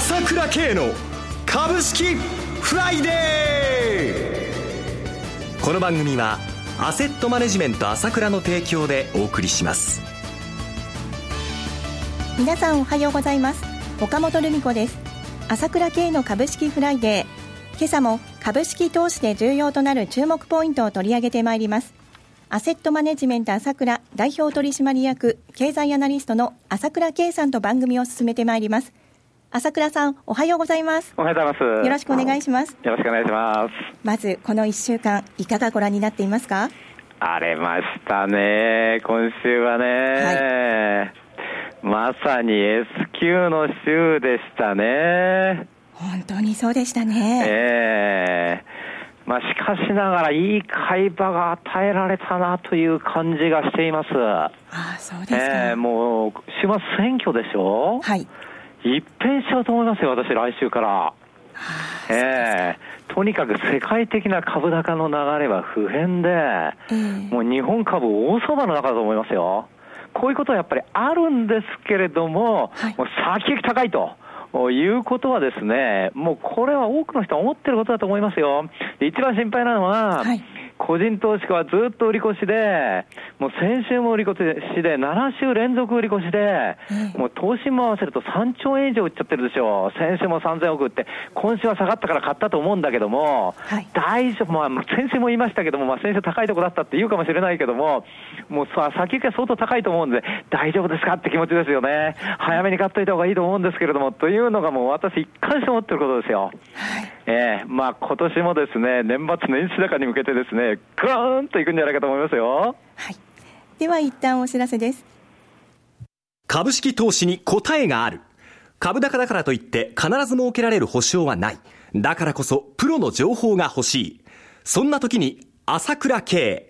[0.00, 0.94] 朝倉慶の
[1.44, 5.62] 株式フライデー。
[5.62, 6.38] この番組は
[6.78, 10.00] アセットマネジメント朝倉の提供でお送りします。
[12.38, 13.62] 皆さんおはようございます。
[14.00, 14.96] 岡本留美子です。
[15.50, 17.76] 朝倉慶の株式フライデー。
[17.76, 21.92] 今朝も株式投資で重要となる注目ポイントを取り上げてまいります。
[22.48, 28.94] アセットマネジメント朝倉代表取締役経済アナリストの朝倉慶さんと番組を進めてまいります。
[29.52, 31.12] 朝倉さんおはようございます。
[31.16, 31.86] おはようございます。
[31.86, 32.76] よろしくお願いします。
[32.84, 33.70] よろしくお願いします。
[34.04, 36.68] まずこの1週間いかがご覧になっていますか？
[37.18, 39.00] 荒れましたね。
[39.04, 41.12] 今週はね、
[41.82, 42.86] はい、まさに S
[43.20, 45.66] q の週でしたね。
[45.94, 47.44] 本当にそうでしたね。
[47.46, 48.64] ええ。
[48.66, 48.80] ー
[49.26, 54.08] まあ、しかしながら、いい会話が与えられたなという感じがしています。
[54.16, 55.36] ああ、そうですか。
[55.68, 58.00] えー、もう、週末選挙でしょ？
[58.02, 58.26] はい。
[58.82, 61.12] 一変しちゃうと思いますよ、私、来週から。
[62.10, 65.14] ええー、とにかく世界的な株高の流
[65.44, 69.68] れは不変で、えー、もう日本株大相場の中だと思いますよ。
[70.12, 73.06] こういうことはやっぱりあるんですけれども、はい、もう
[73.38, 74.16] 先行き高いと。
[74.52, 78.68] いうことはですね、もうこれは多くの人は思ってることだと思いますよ。
[79.00, 80.42] 一番心配なのは、はい
[80.80, 83.04] 個人投資家はずっと売り越しで、
[83.38, 86.78] もう先週も売り越しで、7週連続売り越しで、
[87.16, 89.98] もう投資も合わせると3兆円以上売っちゃってるでしょう。
[89.98, 98.04] 先週も3000億売って、今週は下がったから買ったと思うんだけども、はい、大丈夫、まあ先週も言いましたけども、まあ先週高いとこだったって言うかもしれないけども、
[98.48, 102.16] もうさ、先行きは相当高いと思うんで、大丈夫ですかって気持ちですよね。
[102.38, 106.44] 早めに買っといた方がいいと思うんですけれども、というのがもう私一貫して思ってることですよ。
[106.44, 106.52] はい、
[107.30, 112.74] ええー、まあ今年もですね、年末年始高に向けてですね、ぐーんといくんじゃないかと思いますよ。
[112.96, 113.16] はい。
[113.78, 115.04] では一旦お知らせです。
[116.48, 118.20] 株式投資に答えがある。
[118.80, 121.58] 株高だからといって必ず設けられる保証はない。
[121.94, 124.24] だからこそプロの情報が欲しい。
[124.64, 126.69] そんな時に朝倉慶。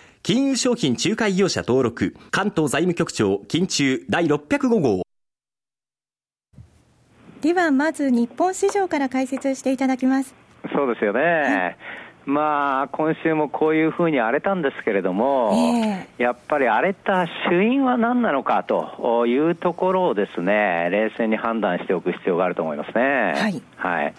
[0.23, 5.01] 金融商品仲介業者登録、関東財務局長、金中第605号。
[7.41, 10.35] では、まず日本市場から解説していただきます。
[10.75, 11.21] そうですよね。
[11.21, 11.77] はい
[12.23, 23.33] まあ、今週もこういうふうに荒れたんですけれども、えー、やっぱり荒れた主因は何なのかというところをですね、冷静に判断しておく必要があると思いますね。
[23.35, 23.61] はい。
[23.75, 24.13] はい。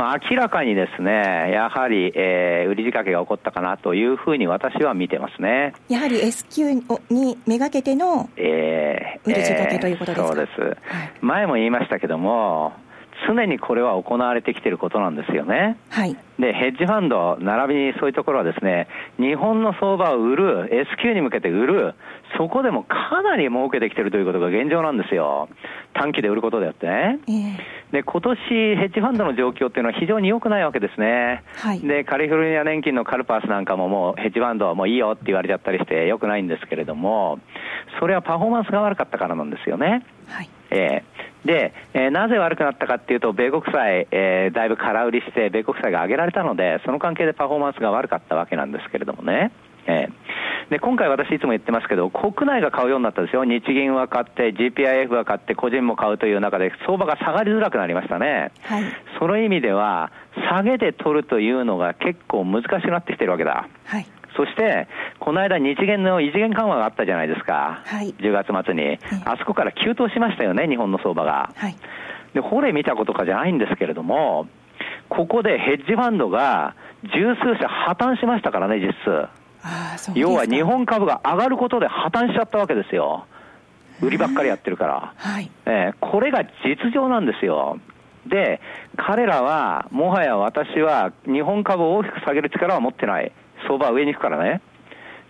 [0.00, 5.74] まあ、明らかにですね、やはり、えー、売り仕掛けが起こったかなというふうに私は見てますね。
[5.90, 6.72] やはり S q
[7.10, 10.60] にめがけての、えー、売り仕掛けということですか、そうです。
[10.62, 10.76] はい、
[11.20, 12.72] 前も言いましたけども、
[13.26, 15.76] 常にこれは行われてきていることなんですよね。
[15.88, 16.16] はい。
[16.38, 18.88] で、ヘッジファンド、並びにそういうところはですね、
[19.18, 21.94] 日本の相場を売る、S q に向けて売る、
[22.38, 25.48] そこでもかなり儲けてきているということが現状なんですよ。
[25.94, 27.18] 短期で売ることであってね。
[27.28, 31.42] えー、で、今年ヘッジファンドの状況っていうのは非常に良くないわけですね。
[31.56, 31.80] はい。
[31.80, 37.38] で、カリフォルニア年金のカルパースなんかももうヘッジファンドはもういいよって言われちゃったりして良くないんですけれども、
[37.98, 40.04] それはパフォーマンスが悪かったからなんですよね。
[40.28, 40.48] はい。
[40.70, 49.50] えーで、えー、なぜ悪くなったかっていうと、米国債、えー、だいぶ空売りして、米国債が上げられたので、その関係でパフォーマンスが悪かったわけなんですけれどもね。
[49.86, 58.84] えー、で今回、私いつも言ってますけど、国内が買うようになったんですよ、日銀は買って、GPIF は買って、個人も買うという中で、相場が下がりづらくなりましたね、はい、
[59.18, 60.12] その意味では、
[60.50, 63.66] 下げで取るというのが結構難しくなってきてるわけだ。
[63.86, 64.06] はい
[64.36, 71.50] そして、この間、日銀の異次元緩和があったじゃないですか、はい、10月末に、あそこから急騰しましたよね、日本の相場が。
[71.56, 71.76] はい、
[72.34, 74.46] で、ほれ見たことかじゃないんですけれども、
[75.08, 79.28] ここでヘッジファンドが十数社破綻しましたからね、実質。
[80.14, 83.26] 要は日本株が上がることで破綻しちゃったわけですよ。
[84.00, 85.12] 売りばっかりやってるから。
[85.16, 87.78] はい、えー、これが実情なんですよ。
[88.26, 88.60] で、
[88.96, 93.32] 彼らは、もはや私は日本株を大きく下げる力は持ってない。
[93.70, 94.60] 相場は上に行くからね。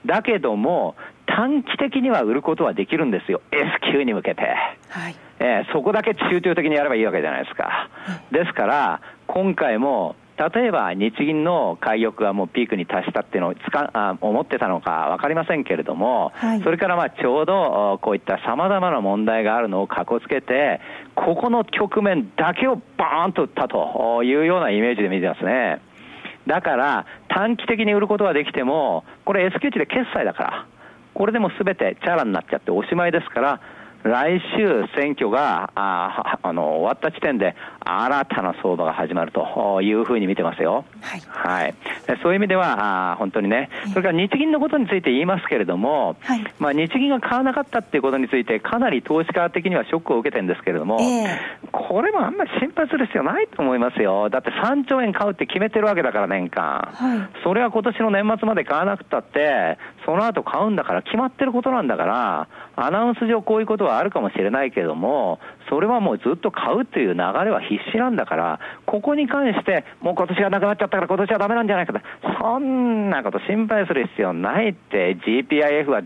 [0.06, 0.96] だけども、
[1.26, 3.42] 短期的には売ることはできるんですよ。
[3.52, 4.42] S q に向けて。
[4.88, 5.16] はい。
[5.38, 7.90] えー、そこだけ中長的にやればいいわけじゃないですか。
[8.32, 10.16] ですから、今回も
[10.54, 20.80] 例えば日銀の買い欲がもうピークに達したっていうのをつかあ思ってたのか分かりませんけれども、はい、それからまあちょうどこういったさまざまな問題があるのをかこつけて、
[21.14, 25.82] ここの局面だけをバーンと打ったというようなイメージで見てますね。
[26.50, 30.66] だから短期的に売ることができても、これ S q 値で決済だから、
[31.14, 33.60] これでもすべてチャラになっちゃっておしまいですから、
[34.02, 40.84] 来週選挙がああの終わった時点で新たな相場が始まるというふうに見てますよ。
[41.00, 41.20] はい。
[41.26, 41.74] はい、
[42.22, 54.30] そういう意味ではあ本当にね、それから日銀のことについて言いますけれども、はい、まあ日銀が買わなかったっていうことについてかなり投資家的にはショックを受けてるんですけれども、えー、これもあんまり心配する必要ないと思いますよ。
[54.30, 56.88] だって3兆円買うって決めてるわけだから年間。
[56.92, 65.38] はい、それは今年の年末まで買わなくたって、その後買うんだから決まってることなんだから、アナウンス上こういうことはあるかもしれないけれども、
[65.68, 72.00] それはもうずっと買うという流れは必死なんだから、ここに関して、もう今年がなくなっちゃったから今年はダメなんじゃないかと、
[72.40, 76.02] そんなこと心配する必要ないって、GPIF は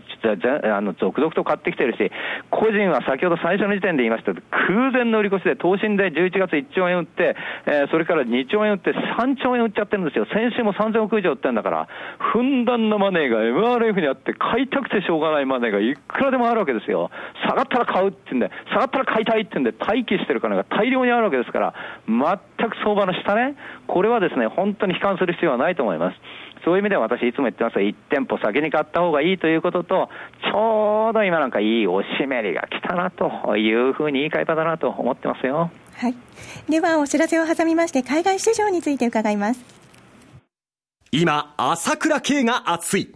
[0.77, 2.11] あの続々と買ってきてるし、
[2.51, 7.35] 個人は先ほど最初の時点で言いました空前の売り越しで、投信で11月1兆円売って、
[7.65, 10.25] えー、それから2兆円売って3兆円売っちゃってるんですよ。
[10.33, 11.87] 先週も3000億以上売ってるんだから、
[12.33, 17.09] ふんだんなマネーが MRF にあって、買いたくてしょうがないマネーがいくらでもあるわけですよ。
[17.47, 21.73] 下がったら買うって言うんで、下がったら買いたいって言うんで、待機してる金が大量にあるわけですから、
[22.07, 23.55] 全く相場の下ね、
[23.87, 26.17] これはですね、本当に悲観する必要はないと思います。
[26.63, 30.09] そういう意味では私いつも言ってますが、1店舗先に買った方がいいということと、
[30.43, 35.69] ちょうど今なんかいいおしめりが来たなというふうにいい買い場だなと思ってますよ。
[35.95, 36.15] はい。
[36.67, 39.63] ではお知らせを挟みまして、海外市場について伺います。
[41.11, 43.15] 今、朝倉慶が熱い。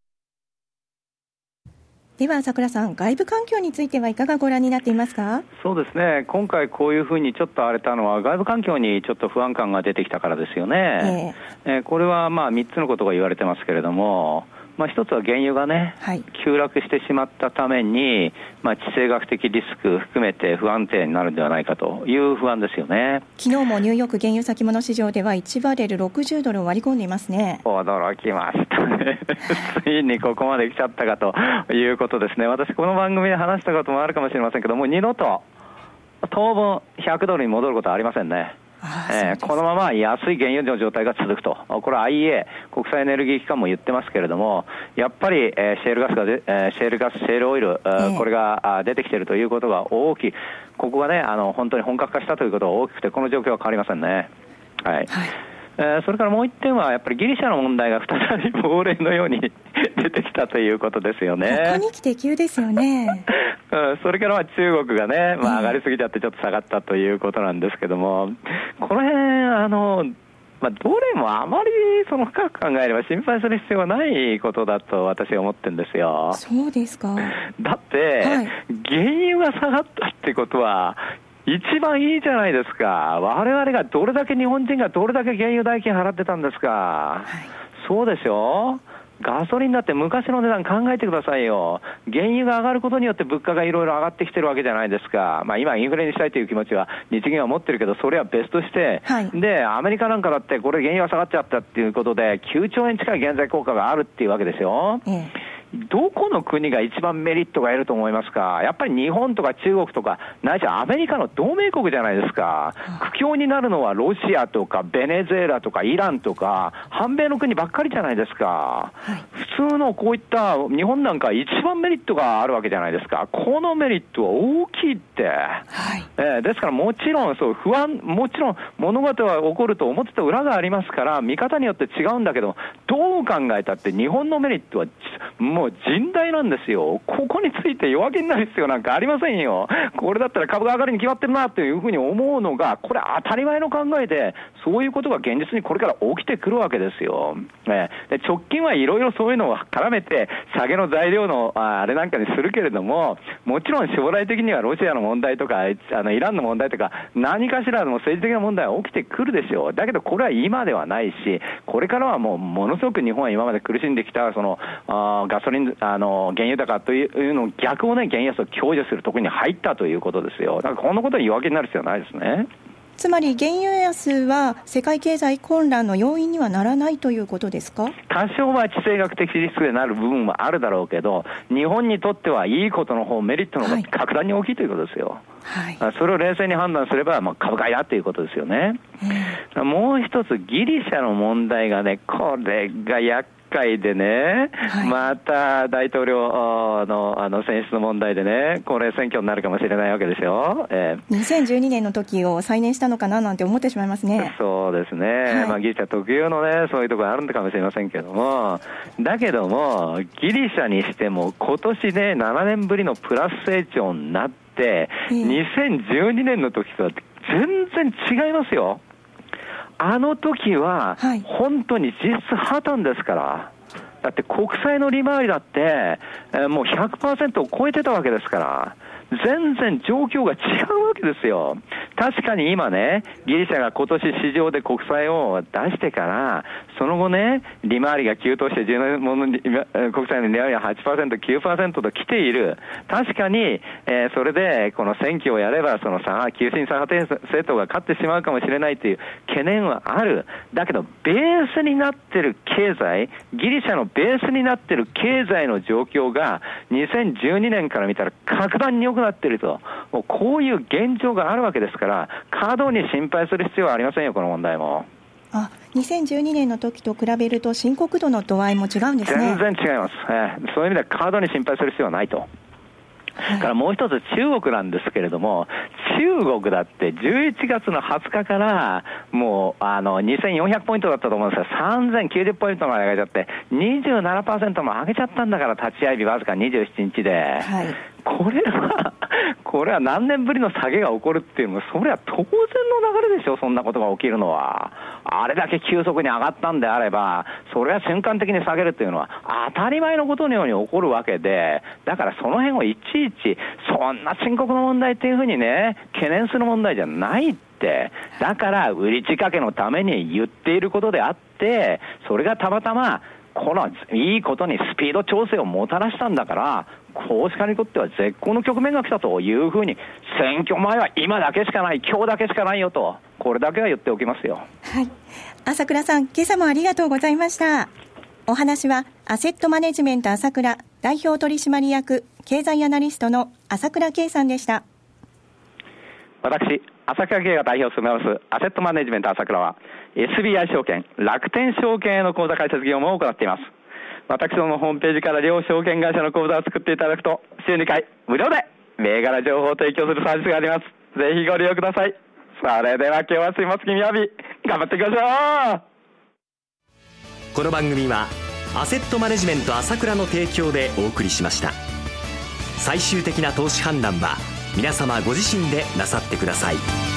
[2.21, 5.41] では朝倉さん、外部環境についてはいかがご覧になっていますか？
[5.63, 11.33] そうですね、今回、こういうふうにちょっと荒れたのは、外部環境にちょっと不安感が出てきたからですよね。
[11.65, 14.45] えー、えー、これはまあ3つのことが言われてますけれども、
[14.81, 18.33] まあ、一つは原油がね、はい、急落してしまったために、
[18.63, 23.21] まあ、地政学的リスク含めて不安定になるんではないかという不安ですよね。
[23.37, 27.61] 昨日もニューヨーク原油先物市場では1バレル60ドルを割り込んでいますね。
[27.63, 29.19] 驚きましたね、
[29.85, 31.35] ついにここまで来ちゃったかと
[31.71, 35.43] いうことですね、私、この番組で話したこともあるかもしれませんけども、二度と
[36.31, 38.55] 当分100ドルに戻ることはありませんね。
[38.83, 50.33] えー、このまま安い原油の状態が続くと、これは IEA、国際エネルギー機関も言ってますけれども、やっぱり、えー、シェールガスがで、えー、シェールガス、シェールオイル、えー、これが出てきているということが大きい、
[50.77, 54.29] ここがね、あの本当に本格化したということが大きくて、この状況は変わりませんね。
[54.83, 55.07] はい、はい。
[55.77, 59.51] えー、それからもう一点は、やっぱりギリシャの問題が再び 亡霊のように
[59.97, 61.59] 出てきたということですよね。
[61.65, 63.25] ここに来て急ですよね。
[63.71, 68.31] うん、それからまあ中国がね、まあ、上がりすぎちゃってちょっと下がったということなんですけども、
[68.79, 70.05] この辺あの
[70.61, 71.71] まあ、どれもあまり
[72.07, 76.33] その深く考えれば心配する必要はないことだと私は思ってるんですよ。
[76.33, 77.15] そうですか。
[77.59, 78.47] だって、はい、
[78.87, 79.01] 原
[79.33, 80.95] 油が下がったってことは、
[81.47, 82.85] 一番いいじゃないですか。
[83.19, 86.67] 我々がどれだけ日本人がどれだけ原油代金払ってたんですか。
[86.67, 88.79] はい、そうでしょ
[89.21, 91.81] ガソリンだって昔の値段考えてくださいよ。
[92.11, 95.43] 原油が上がることによって物価がいろいろ上がってきてるわけじゃないですか。
[95.45, 104.99] まあ今インフレにしたいという気持ちは日銀は持ってるけど、それは別として、はい、で、アメリカなんかだってこれ原油が下がっちゃったっていうことで、9兆円近い現在効果があるっていうわけですよ。
[105.07, 112.73] ええどこの国が一番メリットが得ると思いますか、やっぱり日本とか中国とか、ないしアメリカの同盟国じゃないですか、
[113.13, 118.91] 苦境になるのはロシアとかベネズエラとかイランとか、反米の国ばっかりじゃないですか、
[119.69, 123.27] 通のこういった日本なんか一番メリットがあるわけじゃないですか。
[123.31, 125.23] このメリットは大きいって。
[125.23, 132.55] はい、えー、ですからもちろんそう不安、もちろん物事は起こると思ってた裏がありますから、見方によって違うんだけど、
[132.87, 134.85] どう考えたって日本のメリットは
[135.37, 137.01] もう甚大なんですよ。
[137.05, 139.67] ここについて弱気になる必要なんかありませんよ。
[139.97, 147.35] これだったら株が上がるに決まってるなというふうに思うのが、これ当たり前の考えで、そういうことが現実にこれから起きてくるわけですよ。
[147.67, 155.59] えー、で直近はいろいろそういうのを絡めて、下げの材料のあれなんかにするけれども、もちろん将来的にはロシアの問題とか、
[155.93, 159.73] あのイランの問題とか、何かしらの政治的な問題は起きてくるでしょう。
[159.73, 170.57] だけどこれは今ではないし、これからはもうものすごく日本は今まで苦しんできた、そのあガソリン、あの原油高というの逆をね、原安を享受するところに入ったということですよ。
[170.57, 172.47] だからこんなことに言い訳になる必要はないですね。
[173.01, 177.91] つまり原油安は世界経済混乱の要因にはならないということですか？
[178.09, 185.17] 多少は地政学的リスクでなる部分もあるだろうけど、日本にとってはいいことの方、メリットの方が格段に大きいということですよ。
[185.41, 188.79] はい、それを冷静に判断すれば、まあ、株買いだということですよね。
[189.55, 204.33] もう一つ、ギリシャの問題がね、これが厄会でね、はい、また大統領のあの選出の問題でね、これ、選挙になるかもしれないわけですよ、えー、2012年の時を再燃したのかななんて思ってしまいますね。
[204.39, 208.59] そうですね、はい、まあ、ギリシャ特有のね、そういうところあるのかもしれませんけども、
[208.99, 216.89] だけども、ギリシャにしても、今年ね、7年ぶりのプラス成長になって、2012年の時とは
[217.29, 218.79] 全然違いますよ。
[219.83, 223.51] あの時は、本当に実質破綻ですから。
[224.03, 225.97] だって国債の利回りだって、
[226.33, 228.75] えもう100%を超えてたわけですから。
[229.11, 231.57] 全然状況が違うわけですよ。
[231.97, 236.45] 確かに今ね、ギリシャが今年市場で国債を出してから、
[236.79, 239.27] その後ね、利回りが急騰して10年もの
[239.91, 242.57] 国債の利回りが8%、9%と来ている。
[242.87, 243.37] 確かに、
[243.85, 250.25] えー、それでこの選挙をやれば、その左派急進左派政党が勝ってしまうかもしれないという懸念はある。
[250.53, 256.41] だけど、ベースになってる経済、ギリシャのベースになってる経済の状況が、
[256.71, 259.59] 2012年から見たら格段に良くなっていると、
[259.91, 264.85] もうこういう現状があるわけですから、過度に心配する必要はありませんよ、この問題も。
[265.33, 269.35] あ2012年の時と比べると、深刻度の度合いも違うんですね。
[269.37, 272.27] 全然違います、えー、そういう意味では過度に心配する必要はないと。
[273.39, 275.47] からもう一つ中国なんですけれども、
[275.97, 287.39] 中国だって11月の20日から、もう、あの、2400ポイントだったと思うんですが、3090ポイントまで上げちゃって、27%も上げちゃったんだから、立ち会い日わずか27日で。
[287.41, 287.67] はい。
[288.03, 288.93] これは、
[289.43, 292.27] これは何年ぶりの下げが起こるっていうのも、それは当然の
[293.01, 294.71] 流れでしょ、そんなことが起きるのは。
[295.03, 299.09] あれだけ急速に上がったんであれば、それは瞬間的に下げるっていうのは、
[299.55, 303.37] 当たり前のことのように起こるわけで、だからその辺をいちいち、
[303.67, 313.01] そんな深刻な問題っていうふうにね、懸念する問題じゃないって、だから売り仕掛けのために言っていることであって、それがたまたま、
[313.33, 316.67] このいいことにスピード調整をもたらしたんだから、
[317.07, 319.77] 投資家にとっては絶好の局面が来たというふうに、
[320.19, 324.41] 選挙前は今だけしかない、今日だけしかないよと、これだけは言っておきますよ。
[324.63, 324.89] はい。
[325.45, 327.69] 朝倉さん、今朝もありがとうございました。
[328.27, 334.63] お話は、アセットマネジメント朝倉代表取締役経済アナリストの朝倉圭さんでした。
[336.21, 339.55] 私、朝倉圭が代表を務めますアセットマネジメント朝倉は
[339.95, 343.43] SBI 証券、楽天証券への口座開設業務を行っています。
[344.07, 348.45] 私どものホームページから両証券会社の口座を作っていただくと週2回無料で
[348.77, 350.61] 銘柄情報を提供するサービスがあります。
[350.99, 351.95] ぜひご利用ください。
[352.41, 354.09] それでは今日は水末金曜日、
[354.47, 355.61] 頑張っていきましょう
[357.35, 358.07] この番組は
[358.55, 361.51] アセットマネジメント朝倉の提供でお送りしました
[362.57, 364.17] 最終的な投資判断は
[364.55, 366.90] 皆様ご自身でなさってください。